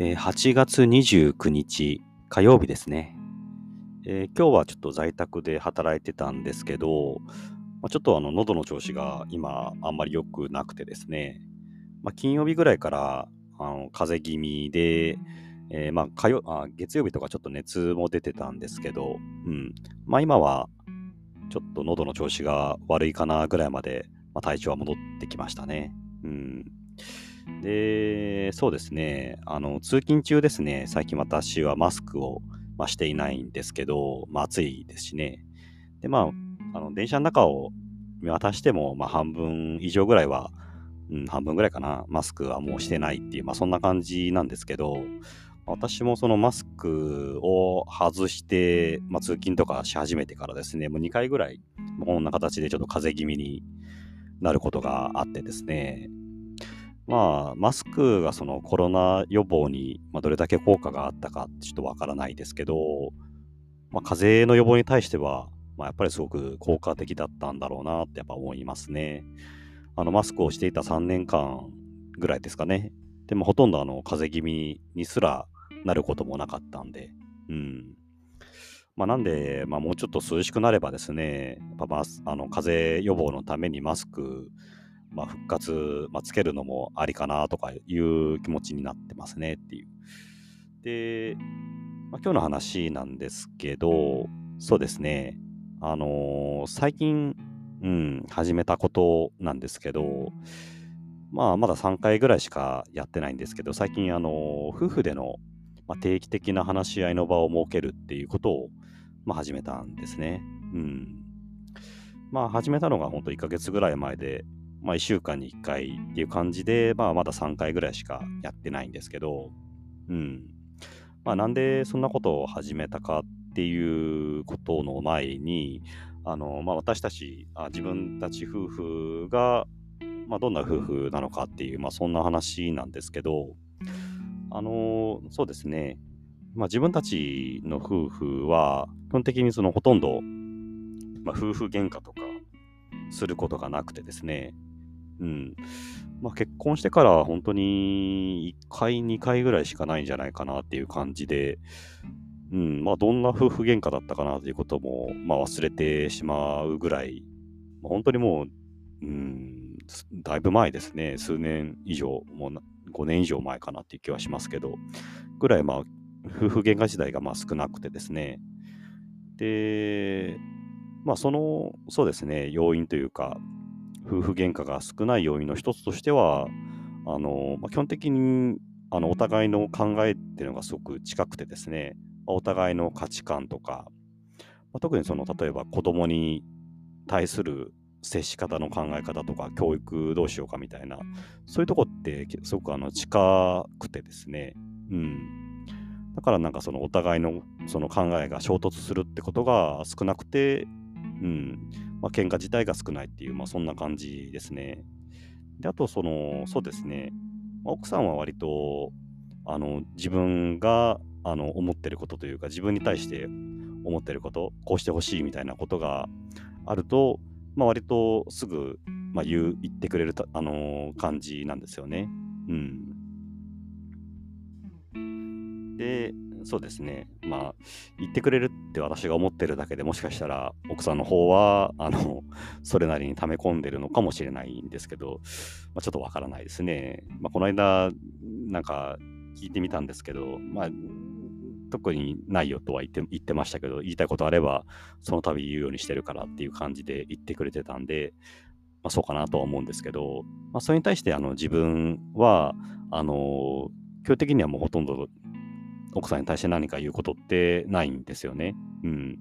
[0.00, 3.16] えー8月29日火曜日ですね、
[4.06, 7.16] えー今日はちょっと在宅で働いてたんですけど、
[7.82, 11.42] まあ、ちょっとあの喉の調子が今あんまり良くなくてですね、
[12.04, 13.28] まあ、金曜日ぐらいから
[13.58, 15.18] あの風邪気味で、
[15.70, 19.74] えーまあ火曜あ月曜日とかちょっと熱も出てたんですけど、うん。
[20.06, 20.68] まあ、今は
[21.50, 25.92] ちょっと喉の調子が悪いかなぐらいまで、まあ、体調は戻ってきましたね。
[26.22, 26.64] うん。
[27.62, 32.40] で、そうですね、あの通勤中ですね、最近私はマスクを、
[32.76, 35.44] まあ、していないんですけど、まあ、暑いですしね。
[36.00, 36.30] で、ま
[36.74, 37.70] あ、あの電車の中を
[38.20, 40.50] 見渡しても、まあ、半分以上ぐらいは、
[41.10, 44.98] うん、半分ぐらいかな、マスクはもうしてないっていう、まあ、そんな感じなんですけど、
[45.66, 51.60] 私もそのマスクを外して、まあ、通勤とかし始めてからですね、もう2回ぐらい、
[52.04, 53.62] こんな形でちょっと風邪気味に
[54.40, 56.08] なることがあってですね、
[57.08, 62.76] まあ、マスクがそのコロナ予防に、まあ、どれだけ効果があったかちょっとわからないですけど、
[63.90, 69.24] まあ、風邪の予防に対しては、まあ、やっぱりすごく効果的だったんだろうなってやっぱ思いますね。
[69.96, 71.70] あのマスクをしていた3年間
[72.18, 72.92] ぐらいですかね。
[73.26, 75.46] でもほとんどあの風邪気味にすら
[75.86, 77.08] なることもなかったんで、
[77.48, 77.94] うん。
[78.96, 84.48] まあ、なんで、まあ、もうちょっと涼しくなればですね、やっぱあの風邪予防のためにマスク、
[85.10, 89.88] まあ、復活、まあ、つけるのもありかなとかいう気持ちになってますねっていう。
[90.82, 91.36] で、
[92.10, 94.26] まあ、今日の話なんですけど、
[94.58, 95.38] そうですね、
[95.80, 97.36] あのー最近、
[97.82, 100.32] うん、始めたことなんですけど、
[101.30, 104.32] まあ、まだ3回ぐらいしかやってないんですけど、最近、あのー
[104.76, 105.36] 夫婦での、
[105.86, 108.68] まあ、定期的な話し合いの場を設けるっていうことを、
[109.24, 110.42] まあ、始めたんですね。
[110.74, 111.18] うん。
[112.30, 114.44] まあ、始めたのが本当1ヶ月ぐらい前で、
[114.82, 119.50] まあ、1週間に1回っていう感じで、まあ、まだ3回ぐらいしかやってないんですけど、
[120.08, 120.42] うん。
[121.24, 125.82] まあ、なんでそんなことを始めたかっていうことの前に、
[126.24, 129.66] あの、まあ、私たち、あ自分たち夫婦が、
[130.26, 133.56] まあ、どんな夫婦なのかっていう、まあ、そんな話なんですけど、
[134.50, 135.98] あのそうですね、
[136.54, 140.20] まあ、自分たちの夫婦は、基本的にそのほとんど、
[141.24, 142.22] まあ、夫婦喧嘩とか
[143.10, 144.54] することがなくてですね、
[145.20, 145.54] うん。
[146.20, 151.58] まあ、結婚してから本当に1回、2回ぐらいしかないんじゃないかなっていう感じで、
[152.52, 157.22] うん、まあ、どんな夫婦喧嘩だったかなということも、まあ、忘れてしまうぐらい、
[157.82, 158.46] まあ本当にもう、
[159.02, 159.76] うん、
[160.22, 164.76] だいぶ前ですね、数年以上、もう5年以上前かなっていう気はしますけど、
[165.38, 165.78] ぐらい、まあ、
[166.26, 168.40] 夫婦喧嘩自体がまあ少なくてですね、
[169.36, 170.36] で、
[171.04, 173.38] まあ、その、そうですね、要因というか、
[174.08, 176.46] 夫婦喧嘩が少ない要因の一つとしては、
[177.06, 178.56] あの、まあ、基本的に、
[178.90, 181.94] あの、お互いの考えっていうのがすごく近くてですね、
[182.26, 183.86] まあお互いの価値観とか、
[184.72, 186.42] まあ、特にその、例えば子供に
[187.06, 190.98] 対する接し方の考え方とか、教育どうしようかみたいな、
[191.46, 194.54] そういうとこってすごくあの近くてですね、
[194.90, 195.64] うん。
[196.14, 200.66] だからなんかそのお互いのその考えが衝突するってことが少なくて、
[201.22, 201.58] うん。
[202.00, 204.84] まあ、喧嘩自体が少ないっていう、まあそんな感じですね。
[205.60, 207.12] で、あとその、そうですね。
[207.64, 208.92] まあ奥さんは割と、
[209.44, 213.26] あの、自分が、あの、思ってることというか、自分に対して
[213.84, 216.08] 思ってること、こうしてほしいみたいなことが
[216.66, 217.18] あると、
[217.56, 218.78] まあ割とすぐ、
[219.12, 222.08] まあ言う、言ってくれるた、あの感じなんですよね。
[222.48, 222.88] うん。
[225.76, 226.12] で、
[226.44, 227.08] そうですね。
[227.22, 227.54] まあ、
[227.98, 232.22] 言ってくれるって私が思ってるだけでもしかしたら奥さんの方は、あの、
[232.62, 235.20] それなりに溜め込んでるのかもしれないんですけど、
[235.74, 237.04] まあ、ちょっとわからないですね。
[237.20, 237.90] まあ、この間、
[238.48, 238.98] なんか
[239.36, 240.70] 聞いてみたんですけど、まあ、
[241.70, 244.64] 特にないよとは言って言ってましたけど、言いたいことあれば、
[245.02, 248.14] その度言うようにしてるからっていう感じで言ってくれてたんで、
[248.82, 252.54] まあ、そうかなとは思うんですけど、まあ、それに対してあの自分は、
[252.90, 253.70] あの、
[254.04, 255.08] 基本的にはもうほとんど
[255.98, 258.54] 奥さんに対して何か言うことってないんですよね。
[258.84, 259.18] うん。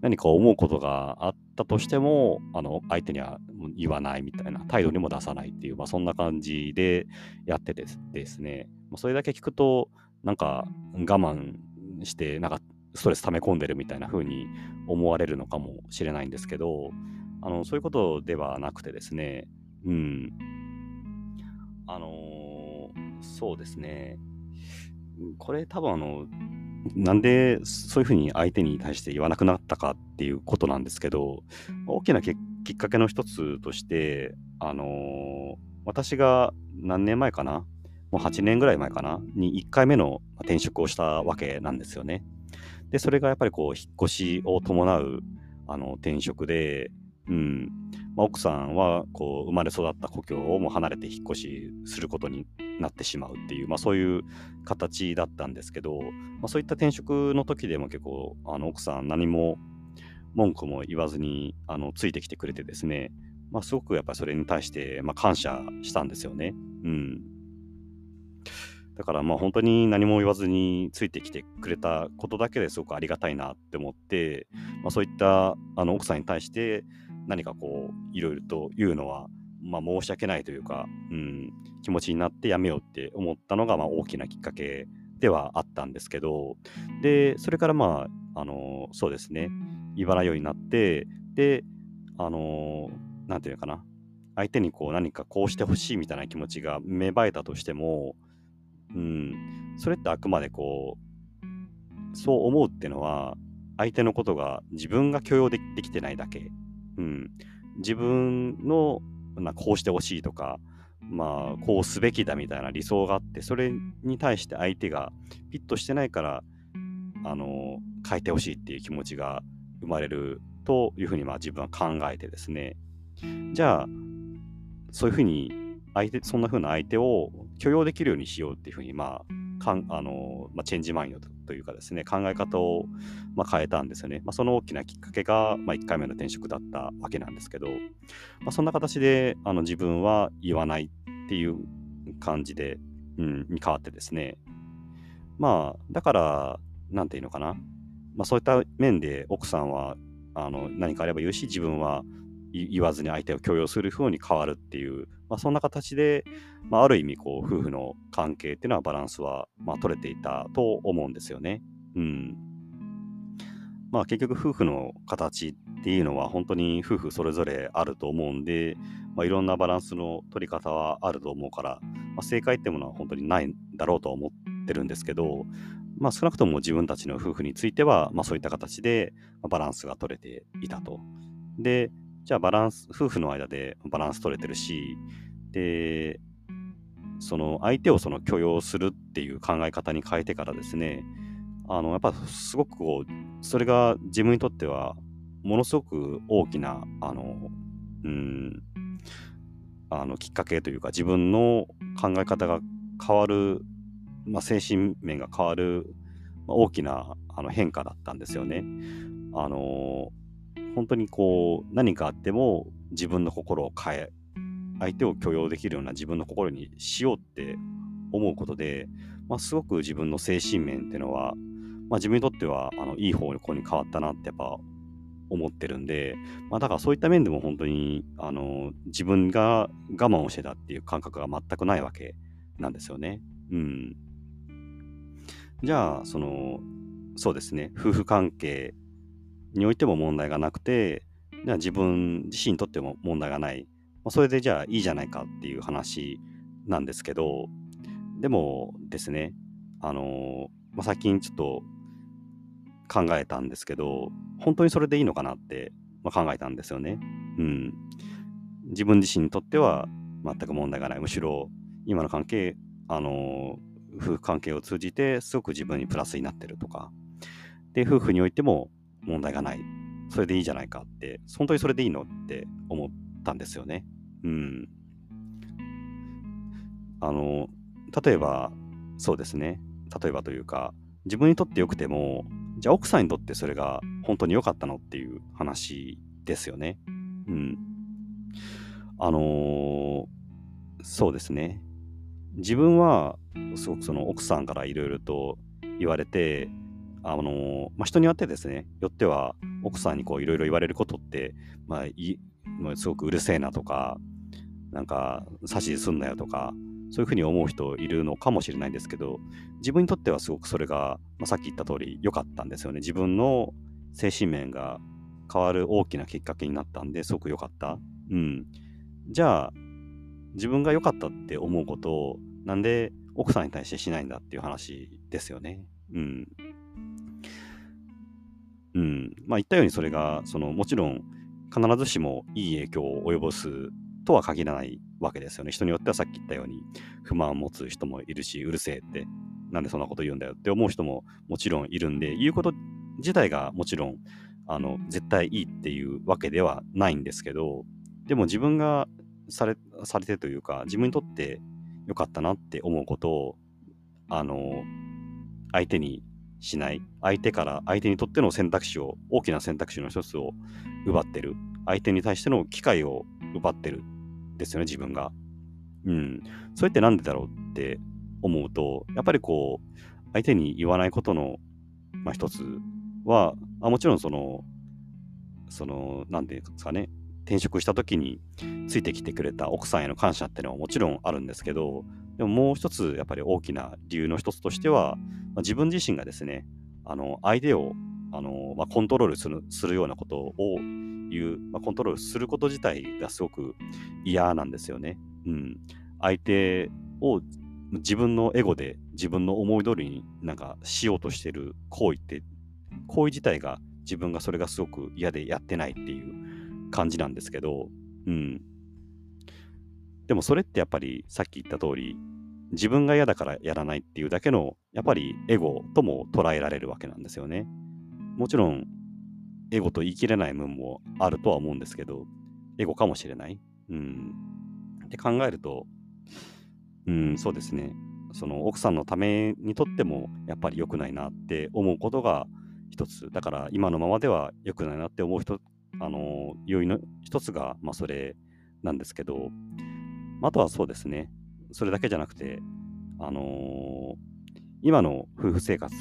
[0.00, 3.38] 何か思うことがあったとしても、あの、相手には
[3.76, 7.06] 言わないみたいな、態度にも出さないっていう、まあそんな感じで
[7.46, 9.90] やっててですね、それだけ聞くと、
[10.22, 11.54] なんか我慢
[12.04, 12.60] して、なんか
[12.94, 14.46] ストレス溜め込んでるみたいな風に
[14.86, 16.90] 思われるのかもしれないんですけど、
[17.42, 19.48] あの、そういうことではなくてですね、
[19.84, 20.32] うん。
[21.86, 22.68] あのー
[23.20, 24.18] そうですね。
[25.38, 26.26] これ多分あの、
[26.94, 31.42] なんでそういうふうに相手に対して言わなくなったかっていうことなんですけど、
[31.86, 32.36] 大きなきっ
[32.76, 37.64] かけの一つとして、あの私が何年前かな？
[38.10, 42.24] もう8年ぐらい前かな、に1回目の転職をしたわけなんですよね。
[42.90, 45.20] で、それがやっぱりこう、引っ越しを伴う
[45.66, 46.90] あの転職で、
[47.28, 47.87] うん。
[48.18, 52.46] まあ、奥さんはこう生まれ育った故郷をも離れて引っ越しすることに
[52.80, 54.22] なってしまうっていう、まあ、そういう
[54.64, 59.56] 形だったんですけど、まあ、そういった転職の時でも結構あの奥さん何も
[60.34, 63.12] 文句も言わずにあのついてきてくれてですね、
[63.52, 66.54] まあ、すごくやっぱりそれに対して、まあ、感謝したんですよね。
[66.82, 67.20] うん。
[68.96, 74.48] だからまあ本当に何も言わずについてきてくれたことだけですごくありがたいなって思って、
[74.82, 76.82] まあ、そういったあの奥さんに対して
[77.28, 79.28] 何かこういろいろと言うのは、
[79.62, 81.52] まあ、申し訳ないというか、うん、
[81.82, 84.88] 気持ちになってやめようって思ったのがまあ大きなきっかけ
[85.20, 86.56] ではあったんですけど
[87.02, 89.50] でそれからまああのそうですね。
[89.96, 91.64] 言わないようになってで
[92.18, 92.88] あの
[93.26, 93.84] なんていうのかな。
[94.36, 98.14] 相手にこう何かこうしてほしいみたいな気持ちが芽生えたとしても、
[98.94, 103.34] うん、それってあくまでこうそう思うっていうのは
[103.76, 106.52] 相手のことが自分が許容できてないだけ、
[106.98, 107.30] うん、
[107.78, 109.00] 自分の、
[109.36, 110.58] ま、こうしてほしいとか
[111.00, 113.72] まあこうすべきだみたいな理想があってそれ
[114.02, 115.12] に対して相手が
[115.50, 116.42] ピッとしてないから
[117.24, 117.78] あの
[118.08, 119.42] 変えてほしいっていう気持ちが
[119.80, 122.76] 生まれるというふうにまあ自分は考えてですね。
[123.52, 123.86] じゃあ
[124.92, 125.50] そういうふうに
[125.94, 132.86] 相手そんなふうな相手を許容できるようにしようっていうふうにまあかんあの、まあ、チェンジマインドというかですね考え方を
[133.34, 137.68] まあ変えたんですよね、まあ、その大きなきっかけが、まあ、1回目の転職だったわけなんですけど、
[138.40, 140.90] まあ、そんな形であの自分は言わない
[141.26, 141.56] っていう
[142.20, 142.78] 感じで、
[143.18, 144.38] うん、に変わってですね。
[145.38, 146.60] まあだから
[146.90, 147.54] なんていうのかな。
[148.16, 149.96] まあ、そういった面で奥さんは
[150.34, 152.02] あの何かあれば言うし自分は
[152.52, 156.24] 言わずに相手を許容する風に変わるっていう、まあ、そんな形で、
[156.62, 161.62] まあ、ある意味こう夫婦の関係っていうのはバランスは、まあ、取れていたと思うんですよね。
[161.96, 162.36] うん
[163.90, 168.76] まあ、結局夫婦の形っていうのは本当に夫婦それぞれあると思うんで、
[169.16, 175.46] まあ、いろんなバランスの取り方はあると思うから、まあ、正解っていうものは本当にないんだろうとは思ってるんですけど、
[175.98, 179.14] まあ、少なくとも自分たちの夫婦については、まあ、そういった形で
[179.48, 181.00] バランスが取れていたと。
[181.58, 181.90] で、
[182.28, 184.98] じゃあバランス、夫婦の間でバランス取れてるし、
[185.50, 186.20] で、
[187.20, 191.02] その相手をその許容するっていう考え方に変えてからですね、
[191.70, 194.94] あの、やっぱすごくこう、それが自分にとっては、
[195.42, 197.50] ものすごく大きな、あの、
[198.04, 198.62] うん、
[199.88, 201.66] あの、きっかけというか、自分の
[201.98, 202.60] 考え方が
[203.02, 203.62] 変わる
[204.26, 205.86] まあ、精神面が変わる、
[206.46, 208.62] ま、大きなあの変化だったんですよね。
[209.32, 210.10] あの、
[210.74, 214.10] 本当にこう何かあっても自分の心を変え
[214.80, 217.56] 相手を許容できるような自分の心にしようって
[218.12, 218.88] 思うことで、
[219.28, 221.34] まあ、すごく自分の精神面っていうのは、
[221.88, 224.56] まあ、自分にとってはあのいい方向に変わったなってやっぱ
[225.30, 226.14] 思ってるんで、
[226.50, 232.14] まあ、だからそういった面でも本当にあの自分が我慢をしてたっていう感覚が全くないわけ
[232.58, 233.20] なんですよね。
[233.50, 233.96] うん。
[235.62, 236.60] じゃあ、その、
[237.16, 238.74] そうですね、夫婦関係
[239.54, 241.04] においても問題がなくて、
[241.44, 243.66] じゃあ自分自身にとっても問題がない。
[244.04, 246.18] まあ、それでじゃあいいじゃないかっていう話
[246.66, 247.46] なんですけど、
[248.20, 249.32] でもですね、
[249.80, 251.62] あのまあ、最近ちょっと
[252.88, 255.72] 考えたんですけど、本当にそれでいいのかなって、
[256.02, 256.98] まあ、考えたんですよね。
[257.38, 257.72] うん。
[258.70, 259.86] 自分自身にとっては
[260.24, 261.00] 全く問題がない。
[261.00, 261.50] むしろ
[261.86, 262.56] 今の関係、
[262.88, 263.58] あの
[263.96, 266.90] 夫婦関係を通じてすごく自分にプラスになってるとか、
[267.72, 268.70] で、夫婦においても
[269.08, 269.60] 問題がない。
[270.10, 272.88] それでいいじゃないかって、本当にそれでいいのって思っ
[273.24, 273.84] たんですよね。
[274.24, 274.68] うん。
[277.00, 277.48] あの、
[278.04, 278.52] 例えば、
[278.98, 279.60] そうですね。
[280.02, 280.74] 例えばというか、
[281.04, 282.24] 自分にとって良くても、
[282.58, 286.78] じゃあ奥さんにとってそれが本当に良かったのっていう話ですよね。
[287.26, 287.58] うん。
[288.98, 290.04] あのー、
[290.82, 291.62] そうですね。
[292.34, 293.16] 自分は
[293.54, 295.38] すごくその奥さんからいろいろと
[295.78, 296.48] 言われて、
[297.12, 301.34] あのまあ、人によってですね、よっては奥さんにこういろいろ言われることって、
[301.66, 302.18] まあ、い
[302.74, 303.98] すごくうるせえなとか、
[304.72, 306.52] なんか指図すんなよとか、
[306.90, 309.20] そういうふうに思う人いるのかもしれないんですけど、
[309.58, 312.80] 自分にとってはすごくそれが、まあ、さっき言った通り良かったんですよね。
[312.80, 313.52] 自分の
[313.92, 314.78] 精神面が
[315.32, 317.78] 変わる大きなきっかけになったんですごく良かった。
[318.10, 318.46] うん。
[319.10, 319.52] じゃあ、
[320.34, 325.64] 自分が良かったって思うことをなんで奥さんに対してしないんだっていう話ですよね。
[325.92, 326.28] うん。
[328.78, 329.12] うん。
[329.26, 331.02] まあ言ったようにそれが、そのもちろん
[331.52, 333.50] 必ずしもいい影響を及ぼす
[334.04, 335.50] とは限らないわけですよね。
[335.50, 336.62] 人によってはさっき言ったように
[337.02, 339.06] 不満を持つ人もいるし、うるせえって、
[339.50, 342.52] なんでそんなこと言うんだよって思う人ももちろんいるんで、言うこと
[342.98, 343.96] 自体がもちろん
[344.46, 347.64] あの絶対いいっていうわけではないんですけど、
[348.06, 348.86] でも自分が
[349.28, 351.40] されされてというか、自分にとって
[351.86, 353.36] 良かったなって思うことを、
[354.08, 354.62] あの、
[355.52, 356.02] 相手に
[356.40, 360.32] しない、相手から相手にとっての選択肢を、大きな選択肢の一つを
[360.86, 361.34] 奪ってる、
[361.66, 363.04] 相手に対しての機会を
[363.34, 363.82] 奪ってる
[364.38, 365.12] ですよね、自分が。
[365.84, 366.22] うん。
[366.54, 367.78] それってなんでだろうって
[368.22, 369.78] 思うと、やっぱりこう、
[370.12, 371.36] 相手に言わないことの、
[371.92, 372.42] まあ、一つ
[373.04, 374.44] は、あもちろんその、
[375.48, 376.88] その、なんていうんですかね、
[377.24, 378.20] 転職した時に
[378.68, 381.84] ついてきてくれた奥さんへの感謝っていうのはもちろんあるんですけど、
[382.18, 385.04] でももう一つやっぱり大きな理由の一つとしては、ま
[385.36, 386.44] あ、自分自身がですね、
[386.84, 387.72] あの相手を
[388.12, 390.34] あの、まあ、コントロールするするようなことを
[391.10, 393.54] 言う、まあ、コントロールすること自体がすごく
[394.04, 394.98] 嫌なんですよね。
[395.26, 395.56] うん、
[396.00, 396.70] 相手
[397.00, 397.20] を
[397.70, 402.22] 自分のエゴで自分の思い通りになんかしようとしてる行為って
[402.88, 407.68] 行為自体が自分がそれがすごく嫌でやってないっていう感じなんですけど、
[408.06, 408.40] うん。
[410.08, 411.96] でもそれってやっぱりさっき言った通り、
[412.50, 417.46] 自分が嫌だからやらないっていうだけの、やっぱりエゴとも捉えられるわけなんですよね。
[418.16, 418.64] もちろん、
[419.50, 422.06] エゴと言い切れない面もあるとは思うんですけど、
[422.58, 423.38] エゴかもしれない。
[423.70, 424.12] うん。
[424.86, 425.66] って考えると、
[426.86, 427.74] うん、そうですね。
[428.12, 432.26] その奥さんのためにとってもやっぱり良くないなって思うことが
[432.70, 433.10] 一つ。
[433.10, 435.38] だから今のままでは良くないなって思う人
[435.80, 438.16] あの要因の一つが、まあ、それ
[438.62, 439.30] なんですけど、
[440.22, 441.10] あとはそうですね、
[441.52, 442.40] それだけじゃなくて、
[442.98, 443.94] あのー、
[444.62, 445.74] 今の夫婦生活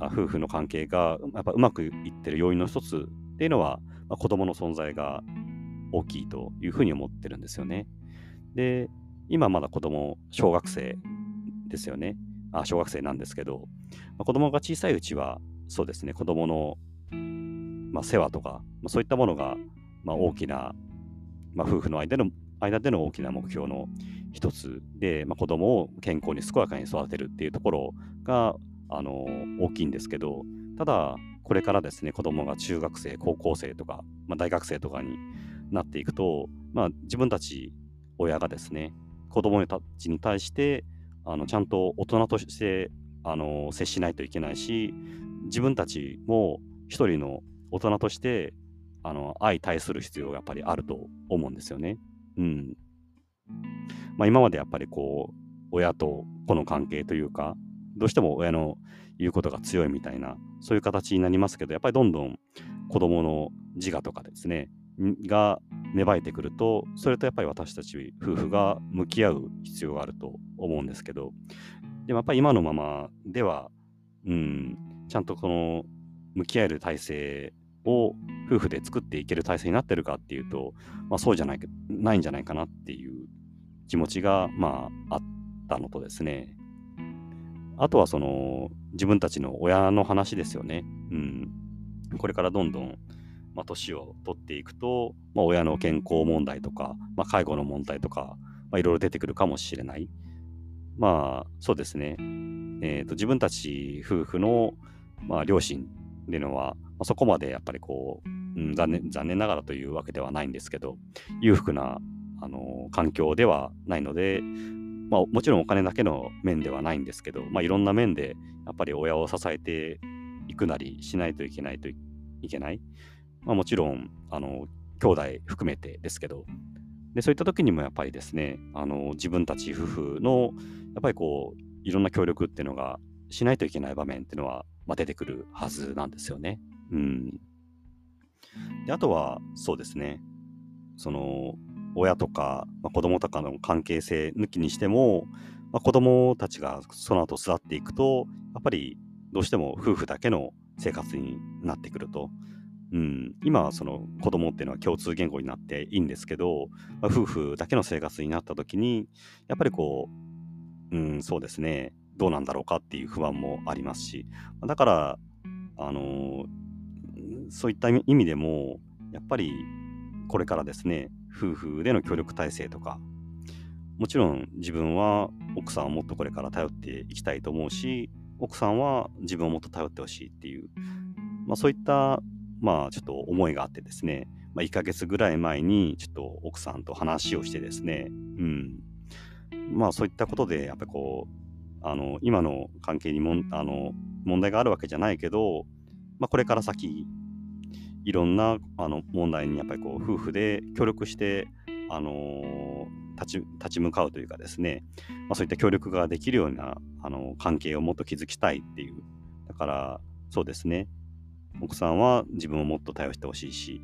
[0.00, 5.22] あ、夫婦の関係がやっぱうまくいってる要因の一つっていうのは、まあ、子供の存在が
[5.92, 7.86] 大きいというふうに思ってるんですよね。
[8.54, 8.88] で、
[9.28, 10.96] 今まだ子供、小学生
[11.68, 12.16] ですよね。
[12.52, 13.66] あ小学生なんですけど、
[14.18, 16.76] まあ、子供が小さいうちは、そうですね、子供の
[17.92, 19.54] まあ、世話とか、まあ、そういったものが、
[20.02, 20.72] まあ、大きな、
[21.54, 22.30] まあ、夫婦の間の
[22.62, 23.88] 間での大きな目標の
[24.32, 28.54] 一つで、まあ、子供を健康に健やかに育てるっていうところが、
[28.88, 29.24] あの
[29.60, 30.42] 大きいんですけど、
[30.76, 35.16] ただ、これからですね、子供が中学生、高校生とか、まあ、大学生とかに
[35.70, 37.72] なっていくと、まあ、自分たち
[38.18, 38.94] 親がですね、
[39.28, 40.84] 子供たちに対して、
[41.24, 42.90] あのちゃんと大人として
[43.22, 44.92] あの接しないといけないし、
[45.44, 47.40] 自分たちも一人の
[47.70, 48.52] 大人として
[49.02, 51.98] あの相対する必要がやっぱりあると思うんですよね。
[52.36, 52.76] うん。
[54.16, 55.34] まあ、今までやっぱりこう
[55.72, 57.54] 親と子の関係というか
[57.96, 58.76] どうしても親の
[59.18, 62.38] 言うことが強いみたいなそういう形になりますけどやっぱりどんどん
[62.88, 64.68] 子供の自我とかですね
[65.26, 65.58] が
[65.94, 71.32] 芽生えてくるとそれとやっぱり私たち夫婦が向き合う必要があると思うんですけど
[72.06, 73.70] でもやっぱり今のままでは
[74.26, 75.82] うんちゃんとこの
[76.34, 78.14] 向き合える体制を
[78.50, 80.74] 夫婦で作っていける体制になってるかっていうと、
[81.08, 83.26] まあ、そうじゃないないんじゃないかなっていう
[83.88, 85.20] 気持ちが、まあ、あっ
[85.68, 86.56] たのとですね
[87.78, 90.84] あとはその自分たちの親の話ですよね。
[91.10, 91.50] うん、
[92.18, 92.98] これからどんどん、
[93.54, 98.36] まあ、年を取っていくと、まあ、親の健康問題とか、まあ、介護の問題とか、
[98.70, 100.08] まあ、いろいろ出てくるかもしれない。
[100.98, 102.16] まあそうですね。
[102.84, 104.74] えーと、自分たち夫婦の、
[105.20, 110.96] まあ、両親っていうのは、あ、そこまでやっぱりこう、うん、残念残念ながらというわけではないんですけど、
[111.40, 111.98] 裕福な
[112.40, 114.40] あの環境ではないので、
[115.10, 118.34] まあ、もちろんお金だけの面ではないんですけど、まあ、いろんな面で
[118.66, 120.00] やっぱり親を支えて
[120.48, 121.94] いくなりしないといけないとい
[122.48, 122.80] けない。
[123.42, 124.68] まあ、もちろん、あの、
[125.00, 126.46] 兄弟含めてですけど、
[127.14, 130.52] でそういった時にもやっぱりですね、あの自分たち夫婦の
[130.94, 136.58] やっぱりこういろんな協力っていうのがしないといけない場面っていうのはまあ、出てくるはずなんですよね。
[136.92, 137.40] うん。
[138.86, 140.20] で、あとは、そうですね。
[140.96, 141.54] その、
[141.94, 145.26] 親とか、まあ、子供とかの関係性抜きにしても、
[145.72, 148.96] まあ、子供たちがその後育っていくと、やっぱり
[149.32, 152.30] どうしても夫婦だけの生活になってくると。
[152.92, 156.66] うん、今はその子供っていうのは共通言語になっていいんですけど、
[157.00, 159.08] まあ、夫婦だけの生活になった時に
[159.48, 160.10] やっぱりこ
[160.90, 164.26] う、うん、そうですねどうなんだろうかっていう不安もありますし、
[164.66, 165.18] だから、
[165.78, 166.44] あのー、
[167.50, 168.80] そういった意味でも、
[169.12, 169.52] やっぱり
[170.28, 172.98] これからですね、夫婦での協力体制とか、
[173.98, 180.68] もちろん自分は奥さんをもっとこれから頼っていきたいと思うし、奥さんは自分をもっと頼ってほしいっていう、
[181.46, 182.20] まあ、そういった、
[182.60, 188.12] まあ、ちょっと思いがあってですね、まあ、1ヶ月ぐらい前にちょっと奥さんと話をしてですね、う
[188.44, 188.80] ん。
[189.70, 193.92] まあそういったことで、やっぱこう、あの、今の関係にもあの
[194.24, 195.64] 問題があるわけじゃないけど、
[196.18, 197.06] まあこれから先、
[198.04, 201.48] いろんなあの問題にやっぱりこう夫婦で協力して、
[201.90, 202.86] あの、
[203.20, 204.82] 立ち立ち向かうというかですね、
[205.28, 208.94] まあ、そういった協力ができるようなあの関係をもっと築きたいっていう。
[209.48, 210.88] だからそうですね。
[211.60, 213.82] 奥さんは自分をもっと頼してほしいし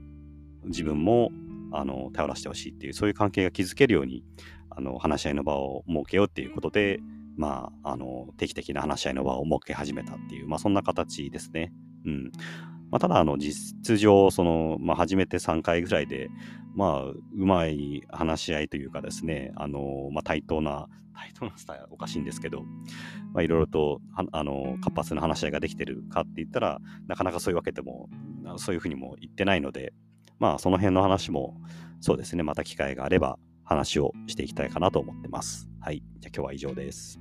[0.65, 1.31] 自分も
[1.71, 4.25] あの頼らせてほしいっていうそういう関係が築けるように
[4.71, 7.01] あの話し合いの場を設けようっていうことで、
[7.37, 11.73] まあ、あの定期的な話し合いの場を設け始めたっていう、まあ、そんな形ですね。
[12.07, 12.33] うん。
[12.90, 16.28] まあ、ただ、あの、実上、その、まあ、初めて3回ぐらいで、
[16.75, 22.62] まあ、うまい話し合いというかですね、あの、まあ、対等な、対等なスタイルはおかしいんですけど、
[23.33, 24.00] まあ、いろいろと、
[24.33, 28.09] あの、活発な話し合いができてるかって言ったら、なかなかそういうわけでも、
[28.57, 29.92] そういうふうにも言ってないので、
[30.38, 31.61] まあ、その辺の話も、
[32.00, 35.68] そうですね、また機会があれば話をしていきたいかなと思ってます。
[35.80, 36.02] はい。
[36.21, 37.18] じゃ今日は以上です。